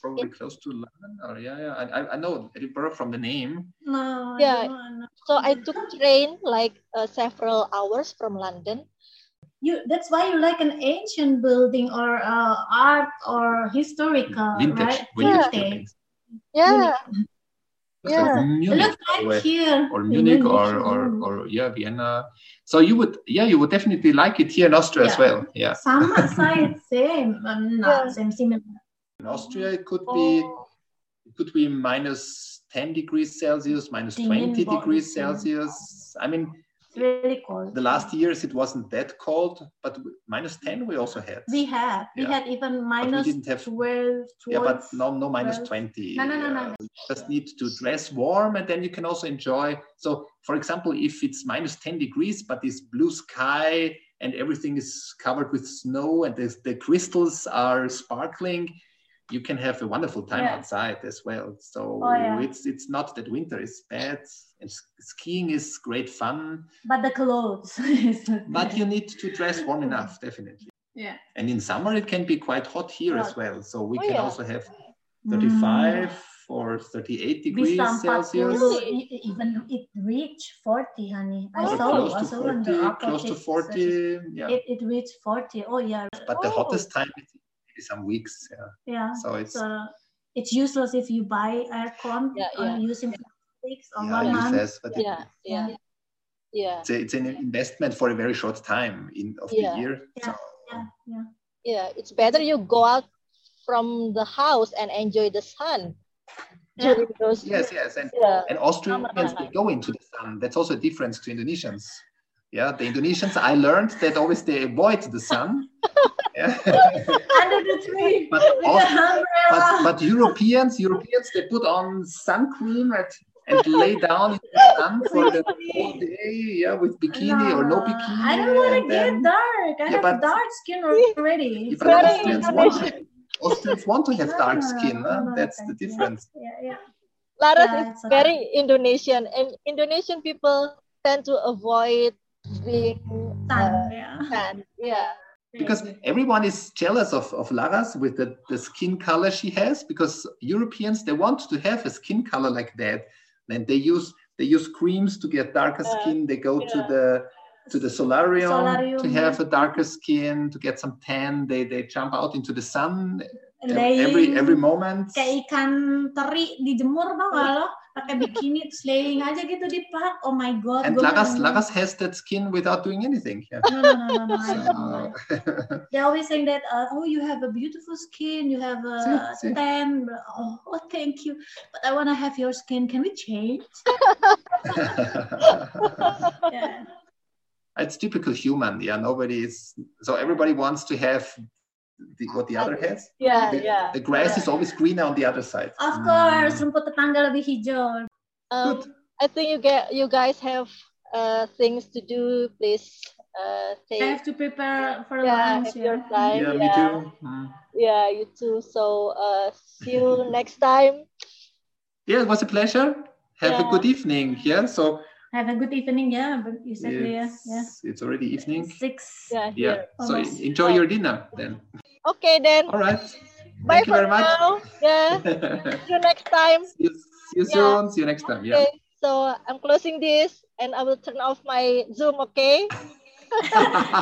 probably 0.00 0.28
close 0.28 0.56
to 0.60 0.68
London 0.72 1.12
or 1.24 1.38
yeah 1.40 1.56
yeah 1.56 1.74
I, 1.80 1.84
I- 2.00 2.10
I 2.12 2.16
know 2.16 2.50
Edinburgh 2.56 2.92
from 2.96 3.08
the 3.12 3.20
name 3.20 3.72
No. 3.84 4.36
I 4.36 4.40
Yeah. 4.40 4.60
don't 4.68 5.00
know. 5.00 5.08
so 5.28 5.36
I 5.40 5.54
took 5.56 5.76
train 5.96 6.36
like 6.44 6.76
uh, 6.96 7.06
several 7.08 7.68
hours 7.72 8.12
from 8.16 8.36
London. 8.36 8.84
You, 9.64 9.80
that's 9.88 10.12
why 10.12 10.28
you 10.28 10.36
like 10.40 10.60
an 10.60 10.76
ancient 10.82 11.40
building 11.40 11.88
or 11.88 12.20
uh, 12.20 12.56
art 12.68 13.08
or 13.24 13.68
historical, 13.72 14.56
vintage 14.60 14.76
right? 14.76 15.08
vintage 15.16 15.48
Vintage. 15.48 15.52
buildings 15.52 15.90
Yeah, 16.52 16.92
It's 17.08 17.33
Yeah. 18.10 18.40
It 18.40 18.46
Munich, 18.46 18.80
looks 18.80 18.96
like 19.12 19.26
or- 19.26 19.40
here. 19.40 19.88
or 19.92 20.00
in 20.02 20.08
Munich 20.08 20.44
or, 20.44 20.78
or 20.80 20.98
Mm. 21.08 21.22
or 21.26 21.46
yeah 21.48 21.68
Vienna. 21.70 22.24
So 22.64 22.78
you 22.80 22.96
would 22.96 23.18
yeah 23.26 23.44
you 23.44 23.58
would 23.58 23.70
definitely 23.70 24.12
like 24.12 24.40
it 24.40 24.50
here 24.52 24.66
in 24.66 24.74
Austria 24.74 25.06
as 25.06 25.18
well. 25.18 25.46
Yeah, 25.54 25.72
Sama 25.74 26.28
size, 26.36 26.80
same. 26.92 27.40
Um, 27.46 27.80
no, 27.80 27.88
Yeah. 27.88 28.08
same, 28.10 28.32
similar. 28.32 28.60
in 29.20 29.26
Austria 29.26 29.68
it 29.72 29.84
could 29.86 30.00
be 30.00 30.42
oh, 30.44 30.66
it 31.26 31.34
could 31.36 31.52
be 31.52 31.68
minus 31.68 32.62
ten 32.70 32.92
degrees 32.92 33.38
Celsius, 33.40 33.88
twenty 33.88 34.64
degrees. 34.64 35.14
Celsius. 35.14 36.16
I 36.20 36.26
mean 36.26 36.44
It's 36.52 36.63
really 36.96 37.42
cold. 37.46 37.74
the 37.74 37.80
last 37.80 38.12
years 38.12 38.44
it 38.44 38.54
wasn't 38.54 38.90
that 38.90 39.18
cold, 39.18 39.66
but 39.82 39.98
minus 40.28 40.56
ten 40.56 40.86
we 40.86 40.96
also 40.96 41.20
had. 41.20 41.42
We 41.50 41.64
had, 41.64 42.06
we 42.16 42.24
had 42.24 42.46
even 42.46 42.86
minus 42.88 43.26
didn't 43.26 43.46
have- 43.46 43.64
12, 43.64 43.74
12. 43.74 44.26
yeah, 44.48 44.58
but 44.60 44.84
no 44.92 45.16
no 45.16 45.28
minus 45.28 45.58
well, 45.58 45.66
twenty. 45.66 46.14
no, 46.16 46.24
no, 46.24 46.36
no, 46.40 46.50
no. 46.52 46.74
You 46.80 46.88
just 47.08 47.28
need 47.28 47.48
to 47.58 47.70
dress 47.80 48.12
warm, 48.12 48.56
and 48.56 48.66
then 48.66 48.82
you 48.82 48.90
can 48.90 49.04
also 49.04 49.26
enjoy. 49.26 49.78
So, 49.96 50.26
for 50.42 50.54
example, 50.56 50.92
if 50.92 51.22
it's 51.22 51.44
minus 51.46 51.76
ten 51.76 51.98
degrees, 51.98 52.42
but 52.42 52.60
it's 52.62 52.80
blue 52.80 53.10
sky 53.10 53.96
and 54.20 54.34
everything 54.34 54.76
is 54.76 55.14
covered 55.22 55.52
with 55.52 55.66
snow 55.68 56.24
and 56.24 56.34
the, 56.34 56.54
the 56.64 56.74
crystals 56.76 57.46
are 57.46 57.88
sparkling, 57.88 58.68
you 59.30 59.40
can 59.40 59.56
have 59.56 59.80
a 59.82 59.86
wonderful 59.86 60.22
time 60.22 60.44
Yeah. 60.44 60.54
outside 60.56 60.98
as 61.04 61.22
well. 61.24 61.56
So 61.58 62.00
Oh, 62.02 62.12
yeah. 62.14 62.40
it's 62.40 62.66
it's 62.66 62.88
not 62.88 63.14
that 63.16 63.30
winter 63.30 63.60
is 63.60 63.84
bad, 63.90 64.20
and 64.60 64.70
skiing 65.00 65.50
is 65.50 65.78
great 65.78 66.10
fun, 66.10 66.64
But 66.84 67.02
the 67.02 67.10
clothes. 67.10 67.78
but 68.48 68.76
you 68.76 68.84
need 68.84 69.08
to 69.08 69.30
dress 69.32 69.62
warm 69.62 69.82
enough, 69.82 70.20
definitely. 70.20 70.68
Yeah. 70.94 71.16
And 71.36 71.50
in 71.50 71.60
summer 71.60 71.94
it 71.94 72.06
can 72.06 72.24
be 72.24 72.36
quite 72.36 72.66
hot 72.66 72.90
here 72.90 73.18
as 73.18 73.34
well. 73.36 73.62
So 73.62 73.82
we 73.82 73.98
Oh, 73.98 74.02
can 74.02 74.14
yeah. 74.14 74.22
also 74.22 74.44
have 74.44 74.64
Mm. 75.26 75.30
35 75.30 76.22
or 76.48 76.78
38 76.78 77.42
degrees 77.42 77.76
Celsius. 78.02 78.60
even 79.24 79.64
it 79.70 79.88
reached 79.96 80.52
40, 80.62 81.08
honey. 81.10 81.48
I 81.56 81.64
Oh, 81.64 81.72
Or 81.72 81.76
saw, 81.78 81.90
close 81.90 82.14
I 82.14 82.20
to 82.20 82.26
saw 82.26 82.36
on 82.48 82.62
40, 82.64 82.70
the 82.70 82.96
close 83.00 83.22
to 83.24 83.34
40. 83.34 84.18
Yeah. 84.34 84.50
It, 84.50 84.62
it 84.68 84.84
reached 84.84 85.16
40. 85.24 85.64
Oh, 85.66 85.78
yeah. 85.78 86.08
but 86.26 86.42
the 86.42 86.48
Oh. 86.48 86.50
hottest 86.50 86.92
time 86.92 87.10
some 87.82 88.04
weeks. 88.04 88.48
Yeah. 88.50 88.66
Yeah. 88.94 89.12
So 89.22 89.34
it's 89.34 89.52
So 89.54 89.86
it's 90.34 90.52
useless 90.52 90.94
if 90.94 91.10
you 91.10 91.24
buy 91.24 91.64
aircon 91.72 92.32
Yeah, 92.36 92.48
yeah. 92.58 92.76
using 92.78 93.14
weeks 93.62 93.88
or 93.96 94.04
yeah, 94.04 94.12
one 94.12 94.32
month. 94.32 94.44
useless, 94.44 94.80
but 94.82 94.92
it- 94.96 95.02
yeah, 95.02 95.24
yeah, 95.44 95.68
yeah, 96.52 96.80
it's, 96.80 96.90
a, 96.90 97.00
it's 97.00 97.14
an 97.14 97.26
investment 97.26 97.94
for 97.94 98.10
a 98.10 98.14
very 98.14 98.34
short 98.34 98.62
time 98.64 99.10
in 99.14 99.36
of 99.42 99.50
Yeah. 99.52 99.72
the 99.74 99.78
year. 99.80 100.00
Yeah. 100.16 100.24
So, 100.26 100.34
Yeah, 100.72 100.84
yeah. 101.06 101.24
yeah. 101.64 101.88
It's 101.96 102.12
better 102.12 102.40
you 102.40 102.58
go 102.58 102.84
out 102.84 103.04
from 103.66 104.12
the 104.12 104.24
house 104.24 104.72
and 104.72 104.90
enjoy 104.90 105.30
the 105.30 105.40
sun 105.42 105.94
during 106.78 107.08
those. 107.20 107.44
Yes, 107.44 107.70
yes, 107.72 107.96
and 107.96 108.10
Yeah. 108.20 108.42
and 108.48 108.58
Austrians 108.58 109.34
they 109.38 109.48
go 109.54 109.68
into 109.68 109.92
the 109.92 110.04
sun. 110.12 110.38
That's 110.40 110.56
also 110.56 110.74
a 110.74 110.80
difference 110.88 111.20
to 111.20 111.30
Indonesians. 111.30 111.84
Yeah, 112.52 112.72
the 112.72 112.84
Indonesians 112.84 113.36
I 113.36 113.54
learned 113.54 113.90
that 114.02 114.16
always 114.16 114.42
they 114.42 114.64
avoid 114.64 115.02
the 115.02 115.20
sun. 115.20 115.68
Yeah. 116.36 116.46
Under 116.66 117.60
the 117.70 117.76
tree. 117.86 118.28
but, 118.30 118.42
With 118.42 118.62
the 118.62 118.68
umbrella. 118.68 119.22
but 119.50 119.82
but 119.86 120.02
Europeans 120.02 120.80
Europeans 120.80 121.30
they 121.34 121.42
put 121.46 121.64
on 121.64 122.04
sun 122.04 122.52
cream 122.54 122.92
and, 122.92 123.06
and 123.46 123.66
lay 123.66 123.94
down 123.96 124.32
in 124.32 124.40
the 124.52 124.74
sun 124.78 124.94
for 125.12 125.30
the 125.30 125.42
whole 125.46 125.92
day. 126.00 126.16
Yeah, 126.62 126.74
with 126.74 126.98
bikini 127.00 127.54
or 127.54 127.64
no 127.64 127.80
bikini. 127.82 128.18
I 128.30 128.36
don't 128.36 128.54
want 128.56 128.74
to 128.74 128.80
get 128.82 128.88
then- 128.90 129.22
dark. 129.22 129.76
I 129.78 129.84
Yeah, 129.84 129.90
have 129.90 130.02
but- 130.02 130.20
dark 130.20 130.48
skin 130.62 130.82
already. 130.90 131.50
Yeah, 131.70 131.76
but 131.78 131.86
Very 131.86 132.06
Austrians 132.08 132.46
want, 132.50 132.74
Indonesian. 132.74 133.06
Austrians 133.40 133.86
want 133.86 134.06
to 134.06 134.12
have 134.20 134.30
dark 134.38 134.58
Ah, 134.62 134.68
skin. 134.72 134.96
huh? 135.06 135.22
That's 135.36 135.58
the 135.68 135.74
difference. 135.74 136.28
Yeah, 136.34 136.58
yeah. 136.74 136.80
Laras 137.42 137.66
Yeah, 137.66 137.80
is 137.82 137.86
it's 137.94 138.04
okay. 138.04 138.14
very 138.16 138.36
Indonesian, 138.54 139.26
and 139.38 139.48
Indonesian 139.66 140.22
people 140.22 140.74
tend 141.04 141.24
to 141.26 141.34
avoid 141.44 142.14
being 142.64 142.98
Tan, 143.50 143.74
uh, 143.74 143.88
yeah. 143.92 144.18
tan. 144.30 144.64
Yeah. 144.78 145.12
Because 145.58 145.86
everyone 146.02 146.44
is 146.44 146.70
jealous 146.70 147.12
of, 147.12 147.32
of 147.32 147.48
Laras 147.50 147.96
with 147.96 148.16
the, 148.16 148.36
the 148.48 148.58
skin 148.58 148.96
color 148.96 149.30
she 149.30 149.50
has 149.50 149.84
because 149.84 150.26
Europeans 150.40 151.04
they 151.04 151.12
want 151.12 151.48
to 151.48 151.58
have 151.60 151.86
a 151.86 151.90
skin 151.90 152.24
color 152.24 152.50
like 152.50 152.74
that. 152.76 153.06
And 153.50 153.66
they 153.66 153.74
use 153.74 154.12
they 154.38 154.44
use 154.44 154.68
creams 154.68 155.18
to 155.18 155.28
get 155.28 155.54
darker 155.54 155.84
skin. 155.84 156.26
They 156.26 156.38
go 156.38 156.58
to 156.58 156.78
the 156.88 157.26
to 157.70 157.78
the 157.78 157.88
solarium, 157.88 158.50
Solarium, 158.50 159.02
to 159.02 159.08
have 159.10 159.40
a 159.40 159.44
darker 159.44 159.84
skin 159.84 160.50
to 160.50 160.58
get 160.58 160.78
some 160.78 160.98
tan. 161.04 161.46
They 161.46 161.64
they 161.64 161.84
jump 161.84 162.14
out 162.14 162.34
into 162.34 162.52
the 162.52 162.62
sun 162.62 163.22
Laying 163.64 164.00
every 164.04 164.26
every 164.36 164.58
moment. 164.58 165.08
kayak 165.16 165.48
ikan 165.48 165.70
teri 166.12 166.60
dijemur 166.60 167.16
tau 167.16 167.28
gak 167.32 167.50
lo? 167.56 167.66
Pakai 167.94 168.18
bikini 168.18 168.66
terus 168.66 168.82
laying 168.82 169.22
aja 169.22 169.46
gitu 169.46 169.64
di 169.70 169.86
park. 169.88 170.18
Oh 170.26 170.34
my 170.34 170.58
god 170.58 170.82
and 170.82 170.98
Laras 170.98 171.38
mau- 171.38 171.54
has 171.54 171.94
that 172.02 172.18
skin 172.18 172.50
without 172.50 172.82
doing 172.82 173.06
anything 173.06 173.46
yeah. 173.48 173.62
no 173.70 173.78
no 173.80 173.94
no 173.94 174.06
no, 174.10 174.24
no, 174.26 174.36
I 174.36 174.52
don't 174.58 174.66
know. 174.66 175.06
So, 175.30 175.86
they 175.94 176.02
always 176.02 176.26
saying 176.26 176.50
that 176.50 176.66
uh, 176.68 176.90
oh 176.90 177.06
you 177.06 177.22
have 177.22 177.46
a 177.46 177.54
beautiful 177.54 177.94
skin 177.94 178.50
you 178.50 178.58
have 178.58 178.82
a 178.82 178.98
See, 179.38 179.48
see. 179.48 179.54
tan 179.54 180.10
oh, 180.34 180.58
oh 180.66 180.80
thank 180.94 181.22
you. 181.24 181.38
But 181.70 181.86
I 181.86 181.94
want 181.94 182.10
to 182.10 182.18
have 182.18 182.34
your 182.34 182.52
skin. 182.52 182.90
Can 182.90 183.06
we 183.06 183.14
change? 183.14 183.62
Yeah. 186.52 186.84
It's 187.78 187.96
typical 187.96 188.32
human 188.32 188.82
yeah. 188.82 188.98
Nobody 188.98 189.42
is 189.42 189.74
so 190.02 190.14
everybody 190.14 190.52
wants 190.52 190.84
to 190.90 190.96
have 190.98 191.26
the, 191.98 192.26
what 192.34 192.46
the 192.48 192.56
other 192.56 192.76
has 192.76 193.08
Yeah, 193.18 193.50
the, 193.50 193.62
yeah. 193.62 193.90
the 193.92 194.00
grass 194.00 194.36
is 194.36 194.48
always 194.48 194.72
greener 194.72 195.04
on 195.04 195.14
the 195.14 195.24
other 195.24 195.42
side 195.42 195.72
of 195.78 195.94
course 196.02 196.60
rumput 196.60 196.84
tetangga 196.88 197.30
lebih 197.30 197.42
hijau 197.44 198.06
Um, 198.52 198.76
Good. 198.76 198.92
I 199.18 199.26
think 199.26 199.50
you 199.50 199.58
get 199.58 199.90
you 199.90 200.06
guys 200.06 200.38
have 200.38 200.68
uh, 201.10 201.48
things 201.56 201.88
to 201.96 202.00
do. 202.04 202.52
Please 202.60 202.86
uh, 203.34 203.74
I 203.90 204.14
have 204.14 204.22
to 204.28 204.34
prepare 204.36 205.02
for 205.08 205.24
yeah, 205.24 205.34
lunch 205.34 205.74
have 205.74 205.80
your 205.80 205.98
yeah. 205.98 206.12
time. 206.12 206.38
yeah 206.38 206.52
me 206.54 206.68
too 206.70 206.92
Mm. 207.24 207.48
Yeah, 207.74 208.06
you 208.12 208.30
too. 208.38 208.62
So 208.62 209.16
uh, 209.16 209.50
see 209.50 209.98
you 209.98 210.28
next 210.38 210.60
time. 210.62 211.08
yeah 212.06 212.20
it 212.22 212.28
was 212.28 212.42
a 212.42 212.46
pleasure 212.46 212.94
have 213.40 213.58
a 213.58 213.64
good 213.64 213.84
evening 213.84 214.36
yeah 214.44 214.66
so 214.68 215.00
have 215.32 215.48
a 215.48 215.56
good 215.56 215.72
evening 215.72 216.12
yeah 216.12 216.36
but 216.44 216.60
you 216.64 216.76
said 216.76 216.92
yeah 216.92 217.26
yeah 217.48 217.64
it's, 217.64 217.80
it's 217.82 218.02
already 218.04 218.28
evening 218.28 218.68
six 218.68 219.28
Yeah, 219.32 219.50
yeah 219.56 219.76
so 220.04 220.14
enjoy 220.20 220.76
your 220.76 220.86
dinner 220.86 221.26
then 221.36 221.60
Okay 222.06 222.38
then. 222.42 222.68
all 222.68 222.78
right 222.78 223.00
Bye 223.64 223.80
thank 223.80 223.86
you 223.88 223.92
for 223.92 223.98
very 224.04 224.08
much 224.08 224.26
now. 224.40 224.60
Yeah. 224.82 225.20
See 225.24 225.92
you 225.92 225.98
next 226.00 226.26
time. 226.30 226.64
see 226.64 226.84
you, 226.84 226.90
see 226.92 227.40
you 227.40 227.44
Yeah. 227.48 227.80
soon 227.80 227.92
see 227.92 228.00
you 228.00 228.06
next 228.06 228.24
time 228.24 228.44
yeah 228.44 228.56
Okay. 228.60 228.68
So 229.02 229.34
I'm 229.48 229.58
closing 229.60 230.00
this 230.00 230.44
and 230.60 230.74
I 230.74 230.82
will 230.82 230.96
turn 230.96 231.20
off 231.20 231.40
my 231.44 231.84
Zoom. 231.92 232.16
Okay. 232.32 232.68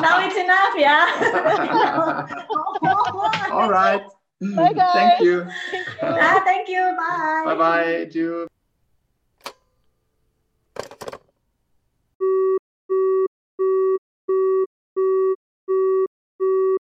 now 0.02 0.18
it's 0.22 0.36
enough 0.36 0.74
yeah 0.76 1.08
all 3.50 3.70
right 3.70 4.02
Bye, 4.42 4.72
guys. 4.74 4.92
thank 4.92 5.20
you 5.24 5.46
ah, 6.02 6.42
thank 6.44 6.68
you 6.68 6.82
bye 6.98 7.42
bye 7.46 7.54
bye 7.56 8.04
Jude 8.10 8.51